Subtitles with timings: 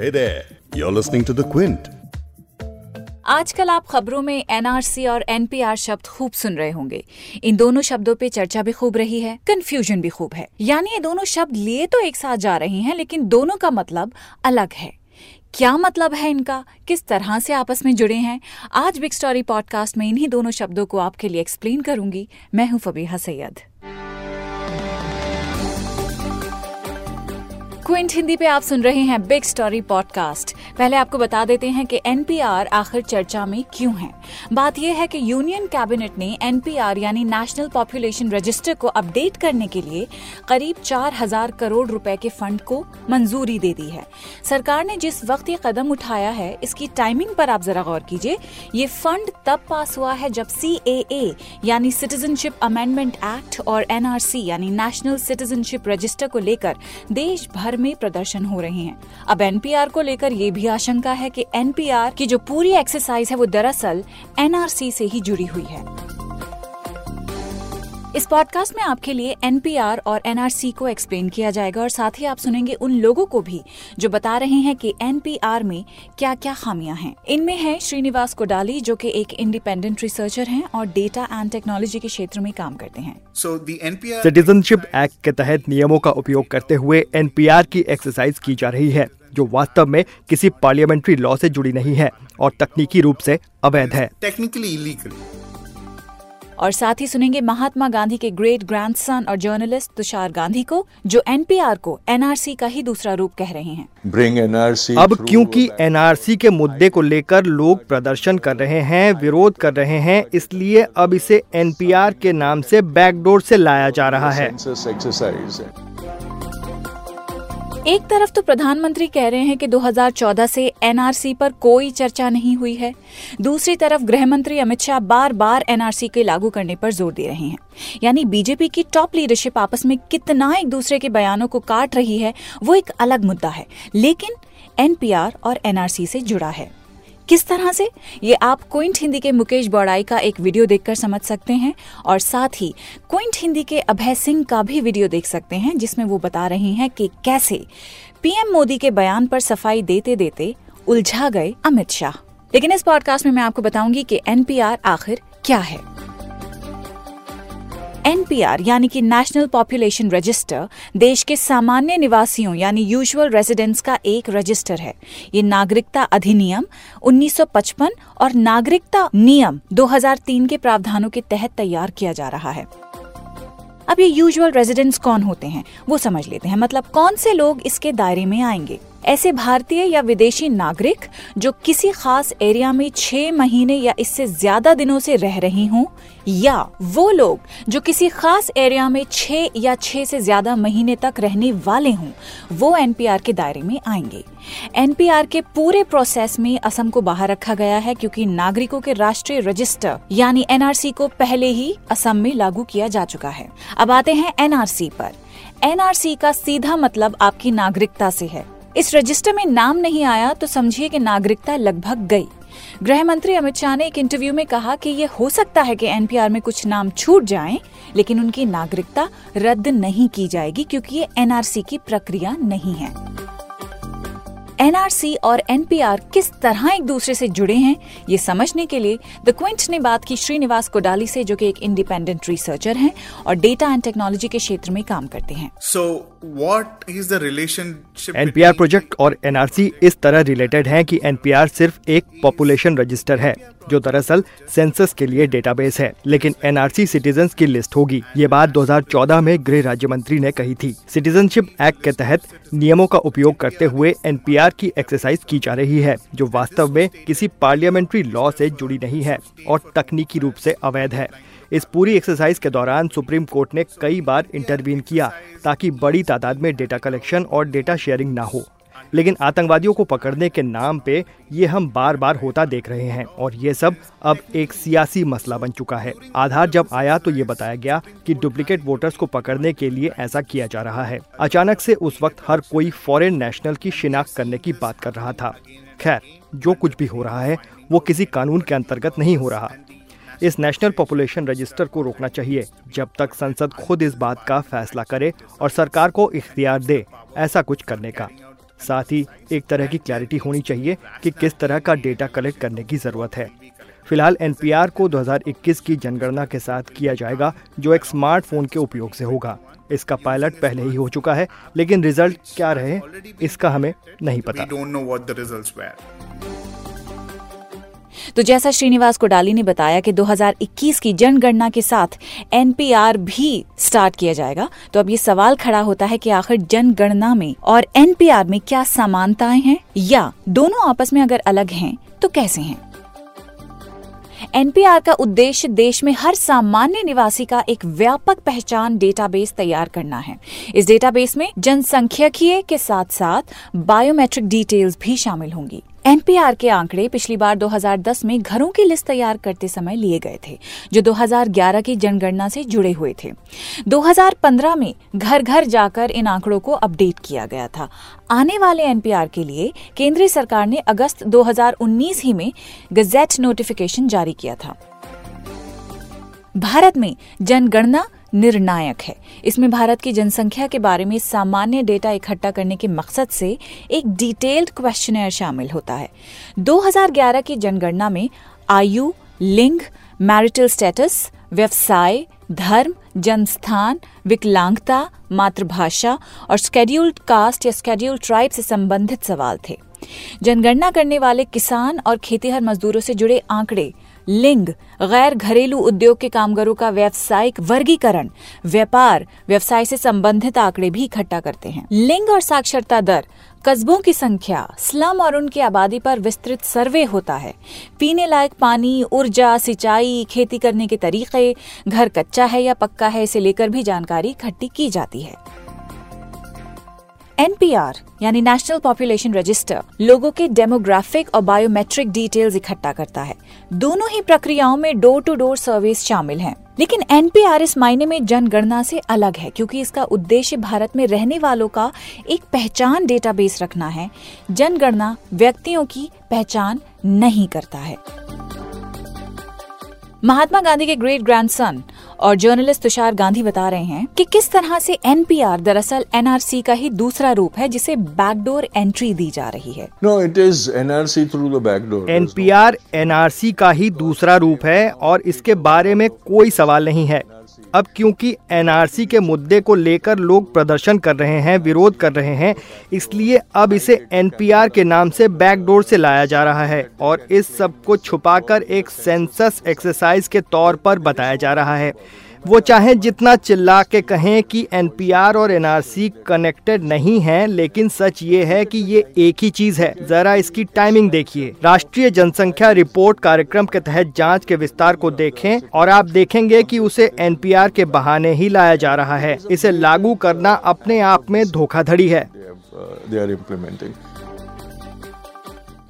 [0.00, 0.42] Hey there,
[0.74, 1.86] you're listening to The Quint.
[3.26, 7.04] आजकल आप खबरों में एनआरसी और एनपीआर शब्द खूब सुन रहे होंगे।
[7.44, 10.98] इन दोनों शब्दों पे चर्चा भी खूब रही है कंफ्यूजन भी खूब है। यानी ये
[10.98, 14.12] दोनों शब्द लिए तो एक साथ जा रहे हैं लेकिन दोनों का मतलब
[14.44, 14.92] अलग है।
[15.54, 16.64] क्या मतलब है इनका?
[16.88, 18.40] किस तरह से आपस में जुड़े हैं?
[18.72, 22.78] आज बिग स्टोरी पॉडकास्ट में इन्हीं दोनों शब्दों को आपके लिए एक्सप्लेन करूँगी। मैं हूँ
[22.78, 23.60] फबीहा सैयद।
[27.86, 31.84] क्विंट हिंदी पे आप सुन रहे हैं बिग स्टोरी पॉडकास्ट पहले आपको बता देते हैं
[31.86, 34.08] कि एनपीआर आखिर चर्चा में क्यों है।
[34.52, 39.66] बात यह है कि यूनियन कैबिनेट ने एनपीआर यानी नेशनल पॉपुलेशन रजिस्टर को अपडेट करने
[39.66, 40.06] के लिए
[40.48, 42.80] करीब चार हज़ार करोड़ रुपए के फंड को
[43.10, 44.04] मंजूरी दे दी है।
[44.44, 48.36] सरकार ने जिस वक्त ये कदम उठाया है, इसकी टाइमिंग पर आप जरा गौर कीजिए।
[48.74, 50.74] ये फंड तब पास हुआ है जब सी
[51.64, 56.76] यानी सिटीजनशिप अमेंडमेंट एक्ट और एनआरसी यानी नेशनल सिटीजनशिप रजिस्टर को लेकर
[57.12, 58.98] देश भर में प्रदर्शन हो रहे हैं।
[59.28, 63.36] अब एनपीआर को लेकर ये भी आशंका है कि एनपीआर की जो पूरी एक्सरसाइज है
[63.36, 64.04] वो दरअसल
[64.38, 65.84] एनआरसी से ही जुड़ी हुई है।
[68.16, 72.24] इस पॉडकास्ट में आपके लिए एनपीआर और एनआरसी को एक्सप्लेन किया जाएगा और साथ ही
[72.24, 73.60] आप सुनेंगे उन लोगों को भी
[73.98, 75.84] जो बता रहे हैं कि एनपीआर में
[76.18, 80.86] क्या क्या खामियाँ हैं। इनमें है श्रीनिवास कोडाली जो कि एक इंडिपेंडेंट रिसर्चर हैं और
[80.86, 83.16] डेटा एंड टेक्नोलॉजी के क्षेत्र में काम करते हैं।
[84.22, 88.90] सिटीजनशिप एक्ट के तहत नियमों का उपयोग करते हुए एनपीआर की एक्सरसाइज की जा रही
[88.90, 93.38] है जो वास्तव में किसी पार्लियामेंट्री लॉ से जुड़ी नहीं है और तकनीकी रूप से
[93.64, 95.12] अवैध है। टेक्निकली इलीगल
[96.58, 101.22] और साथ ही सुनेंगे महात्मा गांधी के ग्रेट ग्रैंडसन और जर्नलिस्ट तुषार गांधी को जो
[101.28, 106.36] एनपीआर को एनआरसी का ही दूसरा रूप कह रहे हैं। Bring NRC अब क्योंकि एनआरसी
[106.36, 111.14] के मुद्दे को लेकर लोग प्रदर्शन कर रहे हैं विरोध कर रहे हैं इसलिए अब
[111.14, 114.50] इसे एनपीआर के नाम से बैकडोर से लाया जा रहा है।
[117.88, 122.56] एक तरफ़ तो प्रधानमंत्री कह रहे हैं कि 2014 से एनआरसी पर कोई चर्चा नहीं
[122.56, 122.92] हुई है।
[123.40, 127.26] दूसरी तरफ़ गृह मंत्री अमित शाह बार बार एनआरसी के लागू करने पर ज़ोर दे
[127.26, 127.58] रहे हैं।
[128.02, 132.18] यानी बीजेपी की टॉप लीडरशिप आपस में कितना एक दूसरे के बयानों को काट रही
[132.18, 134.34] है, वो एक अलग मुद्दा है। लेकिन
[134.78, 136.85] एनपीआर और एनआरसी से जुड़ा है।
[137.28, 137.88] किस तरह से?
[138.24, 142.18] ये आप क्विंट हिंदी के मुकेश बौड़ाई का एक वीडियो देखकर समझ सकते हैं और
[142.18, 142.74] साथ ही
[143.10, 146.72] क्विंट हिंदी के अभय सिंह का भी वीडियो देख सकते हैं, जिसमें वो बता रहे
[146.72, 147.66] हैं कि कैसे
[148.22, 150.54] पीएम मोदी के बयान पर सफ़ाई देते देते
[150.86, 152.12] उलझा गए अमित शाह।
[152.54, 156.05] लेकिन इस पॉडकास्ट में मैं आपको बताऊँगी कि एनपीआर आखिर क्या है।
[158.06, 164.24] एनपीआर, यानी कि नेशनल पॉपुलेशन रजिस्टर देश के सामान्य निवासियों, यानी यूजुअल रेजिडेंट्स का एक
[164.30, 164.94] रजिस्टर है।
[165.34, 166.64] ये नागरिकता अधिनियम
[167.02, 167.90] 1955
[168.20, 172.66] और नागरिकता नियम 2003 के प्रावधानों के तहत तैयार किया जा रहा है।
[173.88, 175.64] अब ये यूजुअल रेजिडेंट्स कौन होते हैं?
[175.88, 178.80] वो समझ लेते हैं। मतलब कौन से लोग इसके दायरे में आएँगे?
[179.06, 181.04] ऐसे भारतीय या विदेशी नागरिक
[181.38, 185.84] जो किसी खास एरिया में छह महीने या इससे ज़्यादा दिनों से रह रही हों,
[186.28, 191.20] या वो लोग जो किसी खास एरिया में छह या छह से ज़्यादा महीने तक
[191.20, 192.08] रहने वाले हों,
[192.52, 194.24] वो एनपीआर के दायरे में आएँगे।
[194.76, 199.40] एनपीआर के पूरे प्रोसेस में असम को बाहर रखा गया है क्योंकि नागरिकों के राष्ट्रीय
[199.40, 204.14] रजिस्टर यानी एनआरसी को पहले ही असम में लागू किया जा चुका है। अब आते
[204.14, 205.12] हैं एनआरसी पर।
[205.64, 208.44] एनआरसी का सीधा मतलब आपकी नागरिकता से है।
[208.76, 212.26] इस रजिस्टर में नाम नहीं आया तो समझिए कि नागरिकता लगभग गई।
[212.82, 215.86] गृह मंत्री अमित शाह ने एक इंटरव्यू में कहा कि ये हो सकता है कि
[215.86, 217.58] एनपीआर में कुछ नाम छूट जाएँ,
[217.96, 222.92] लेकिन उनकी नागरिकता रद्द नहीं की जाएगी क्योंकि ये एनआरसी की प्रक्रिया नहीं है।
[224.60, 227.76] एनआरसी और एनपीआर किस तरह एक दूसरे से जुड़े हैं
[228.08, 231.62] ये समझने के लिए द क्विंट ने बात की श्रीनिवास कोडाली से जो कि एक
[231.62, 232.90] इंडिपेंडेंट रिसर्चर हैं
[233.26, 235.84] और डेटा एंड टेक्नोलॉजी के क्षेत्र में काम करते हैं। So
[236.24, 241.78] what is the relationship NPR project और एनआरसी इस तरह रिलेटेड है कि एनपीआर सिर्फ़
[241.88, 243.34] एक पॉपुलेशन रजिस्टर है
[243.70, 244.22] जो दरअसल
[244.54, 249.36] सेंसस के लिए डेटाबेस है। लेकिन एनआरसी सिटीजन की लिस्ट होगी। ये बात 2014 में
[249.40, 252.20] गृह राज्य मंत्री ने कही थी। सिटीजनशिप एक्ट के तहत
[252.54, 256.88] नियमों का उपयोग करते हुए एनपीआर की एक्सरसाइज की जा रही है, जो वास्तव में
[257.06, 261.08] किसी पार्लियामेंट्री लॉ से जुड़ी नहीं है और तकनीकी रूप से अवैध है।
[261.52, 265.12] इस पूरी एक्सरसाइज के दौरान सुप्रीम कोर्ट ने कई बार इंटरवीन किया,
[265.44, 268.44] ताकि बड़ी तादाद में डेटा कलेक्शन और डेटा शेयरिंग ना हो।
[268.94, 273.04] लेकिन आतंकवादियों को पकड़ने के नाम पे ये हम बार बार होता देख रहे हैं
[273.04, 277.24] और ये सब अब एक सियासी मसला बन चुका है। आधार जब आया तो ये
[277.24, 281.60] बताया गया कि डुप्लीकेट वोटर्स को पकड़ने के लिए ऐसा किया जा रहा है। अचानक
[281.60, 285.34] से उस वक्त हर कोई फॉरेन नेशनल की शिनाख्त करने की बात कर रहा था।
[285.80, 286.00] खैर,
[286.34, 287.36] जो कुछ भी हो रहा है,
[287.70, 289.50] वो किसी कानून के अंतर्गत नहीं हो रहा।
[290.22, 292.44] इस नेशनल पॉपुलेशन रजिस्टर को रोकना चाहिए,
[292.74, 296.84] जब तक संसद खुद इस बात का फैसला करे और सरकार को इख्तियार दे,
[297.16, 298.08] ऐसा कुछ करने का।
[298.60, 302.64] साथ ही एक तरह की क्लैरिटी होनी चाहिए कि किस तरह का डेटा कलेक्ट करने
[302.64, 303.30] की ज़रूरत है।
[303.86, 308.92] फ़िलहाल एनपीआर को 2021 की जनगणना के साथ किया जाएगा, जो एक स्मार्टफ़ोन के उपयोग
[308.92, 309.38] से होगा।
[309.70, 312.80] इसका पायलट पहले ही हो चुका है, लेकिन रिज़ल्ट क्या रहे,
[313.22, 314.44] इसका हमें नहीं पता।
[318.16, 321.98] तो जैसा श्रीनिवास कोडाली ने बताया कि 2021 की जनगणना के साथ
[322.32, 327.14] एनपीआर भी स्टार्ट किया जाएगा। तो अब ये सवाल खड़ा होता है कि आखिर जनगणना
[327.14, 332.08] में और एनपीआर में क्या समानताएँ हैं या दोनों आपस में अगर अलग हैं तो
[332.08, 332.58] कैसे हैं?
[334.34, 339.98] एनपीआर का उद्देश्य देश में हर सामान्य निवासी का एक व्यापक पहचान डेटाबेस तैयार करना
[339.98, 340.18] है।
[340.54, 346.88] इस डेटाबेस में जनसंख्यकीय के साथ साथ बायोमेट्रिक डिटेल्स भी शामिल होंगी। एनपीआर के आंकड़े
[346.88, 350.38] पिछली बार 2010 में घरों की लिस्ट तैयार करते समय लिए गए थे,
[350.72, 353.12] जो 2011 की जनगणना से जुड़े हुए थे।
[353.68, 357.68] 2015 में घर घर जाकर इन आंकड़ों को अपडेट किया गया था।
[358.10, 362.32] आने वाले एनपीआर के लिए केंद्रीय सरकार ने अगस्त 2019 ही में
[362.72, 364.56] गजेट नोटिफिकेशन जारी किया था।
[366.36, 372.30] भारत में जनगणना निर्णायक है। इसमें भारत की जनसंख्या के बारे में सामान्य डेटा इकट्ठा
[372.30, 373.38] करने के मकसद से
[373.70, 375.90] एक डिटेल्ड क्वेश्चनर शामिल होता है।
[376.38, 378.10] 2011 की जनगणना में
[378.48, 379.60] आयु, लिंग,
[380.00, 385.98] मैरिटल स्टेटस, व्यवसाय, धर्म, जनस्थान, विकलांगता, मातृभाषा
[386.30, 389.58] और स्केड्यूल्ड कास्ट या स्केड्यूल्ड ट्राइब से संबंधित सवाल थे।
[390.22, 393.72] जनगणना करने वाले किसान और खेतीहर मजदूरों से जुड़े आंकड़े
[394.08, 394.46] लिंग,
[394.82, 398.08] गैर घरेलू उद्योग के कामगारों का व्यावसायिक वर्गीकरण,
[398.44, 403.06] व्यापार, व्यवसाय से संबंधित आंकड़े भी इकट्ठा करते हैं। लिंग और साक्षरता दर,
[403.44, 407.34] कस्बों की संख्या, स्लम और उनकी आबादी पर विस्तृत सर्वे होता है।
[407.80, 411.36] पीने लायक पानी, ऊर्जा, सिंचाई, खेती करने के तरीके,
[411.68, 415.45] घर कच्चा है या पक्का है, इसे लेकर भी जानकारी इकट्ठी की जाती है।
[417.20, 423.14] एनपीआर यानी नेशनल पॉपुलेशन रजिस्टर लोगों के डेमोग्राफिक और बायोमेट्रिक डिटेल्स इकट्ठा करता है।
[423.52, 428.06] दोनों ही प्रक्रियाओं में डोर टू डोर सर्विस शामिल हैं। लेकिन एनपीआर इस मायने में
[428.06, 431.70] जनगणना से अलग है, क्योंकि इसका उद्देश्य भारत में रहने वालों का
[432.10, 433.90] एक पहचान डेटाबेस रखना है।
[434.30, 437.76] जनगणना व्यक्तियों की पहचान नहीं करता है।
[440.04, 441.62] महात्मा गांधी के ग्रेट ग्रैंडसन
[442.00, 446.52] और जर्नलिस्ट तुषार गांधी बता रहे हैं कि किस तरह से एनपीआर दरअसल एनआरसी का
[446.52, 451.06] ही दूसरा रूप है जिसे बैकडोर एंट्री दी जा रही है। No it is NRC
[451.06, 456.30] through the backdoor NPR NRC का ही दूसरा रूप है और इसके बारे में कोई
[456.30, 457.02] सवाल नहीं है।
[457.56, 462.14] अब क्योंकि एनआरसी के मुद्दे को लेकर लोग प्रदर्शन कर रहे हैं, विरोध कर रहे
[462.14, 462.34] हैं,
[462.72, 467.36] इसलिए अब इसे एनपीआर के नाम से बैकडोर से लाया जा रहा है और इस
[467.38, 471.72] सबको छुपाकर एक सेंसस एक्सरसाइज के तौर पर बताया जा रहा है।
[472.26, 478.02] वो चाहे जितना चिल्ला के कहें कि एनपीआर और एनआरसी कनेक्टेड नहीं हैं, लेकिन सच
[478.02, 483.00] ये है कि ये एक ही चीज़ है। जरा इसकी टाइमिंग देखिए। राष्ट्रीय जनसंख्या रिपोर्ट
[483.00, 487.64] कार्यक्रम के तहत जाँच के विस्तार को देखें और आप देखेंगे कि उसे एनपीआर के
[487.64, 492.08] बहाने ही लाया जा रहा है। इसे लागू करना अपने आप में धोखाधड़ी है।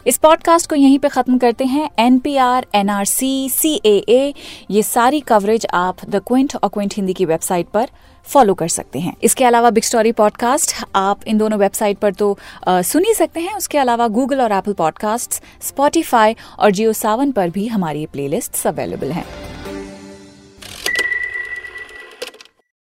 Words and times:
इस 0.06 0.16
पॉडकास्ट 0.16 0.68
को 0.70 0.76
यहीं 0.76 0.98
पे 0.98 1.08
खत्म 1.08 1.36
करते 1.38 1.64
हैं। 1.64 1.88
एनपीआर 1.98 2.66
एनआरसी 2.74 3.80
ए 3.86 4.34
ये 4.70 4.82
सारी 4.82 5.20
कवरेज 5.20 5.66
आप 5.74 6.04
द 6.08 6.20
क्विंट 6.26 6.54
और 6.56 6.68
क्विंट 6.68 6.94
हिंदी 6.94 7.12
की 7.12 7.24
वेबसाइट 7.24 7.68
पर 7.68 7.88
फॉलो 8.26 8.54
कर 8.54 8.68
सकते 8.68 8.98
हैं। 8.98 9.14
इसके 9.22 9.44
अलावा 9.44 9.70
बिग 9.70 9.84
स्टोरी 9.84 10.12
पॉडकास्ट 10.12 10.74
आप 10.96 11.24
इन 11.26 11.38
दोनों 11.38 11.58
वेबसाइट 11.58 11.98
पर 11.98 12.12
तो 12.12 12.36
सुन 12.68 13.04
ही 13.04 13.14
सकते 13.14 13.40
हैं। 13.40 13.54
उसके 13.54 13.78
अलावा 13.78 14.08
गूगल 14.08 14.40
और 14.40 14.52
एप्पल 14.52 14.72
पॉडकास्ट 14.72 15.42
स्पॉटीफाई 15.62 16.36
और 16.58 16.70
जियो 16.70 16.92
सावन 16.92 17.32
पर 17.32 17.50
भी 17.50 17.66
हमारी 17.66 18.06
प्लेलिस्ट 18.06 18.66
अवेलेबल 18.66 19.12
हैं। 19.12 19.45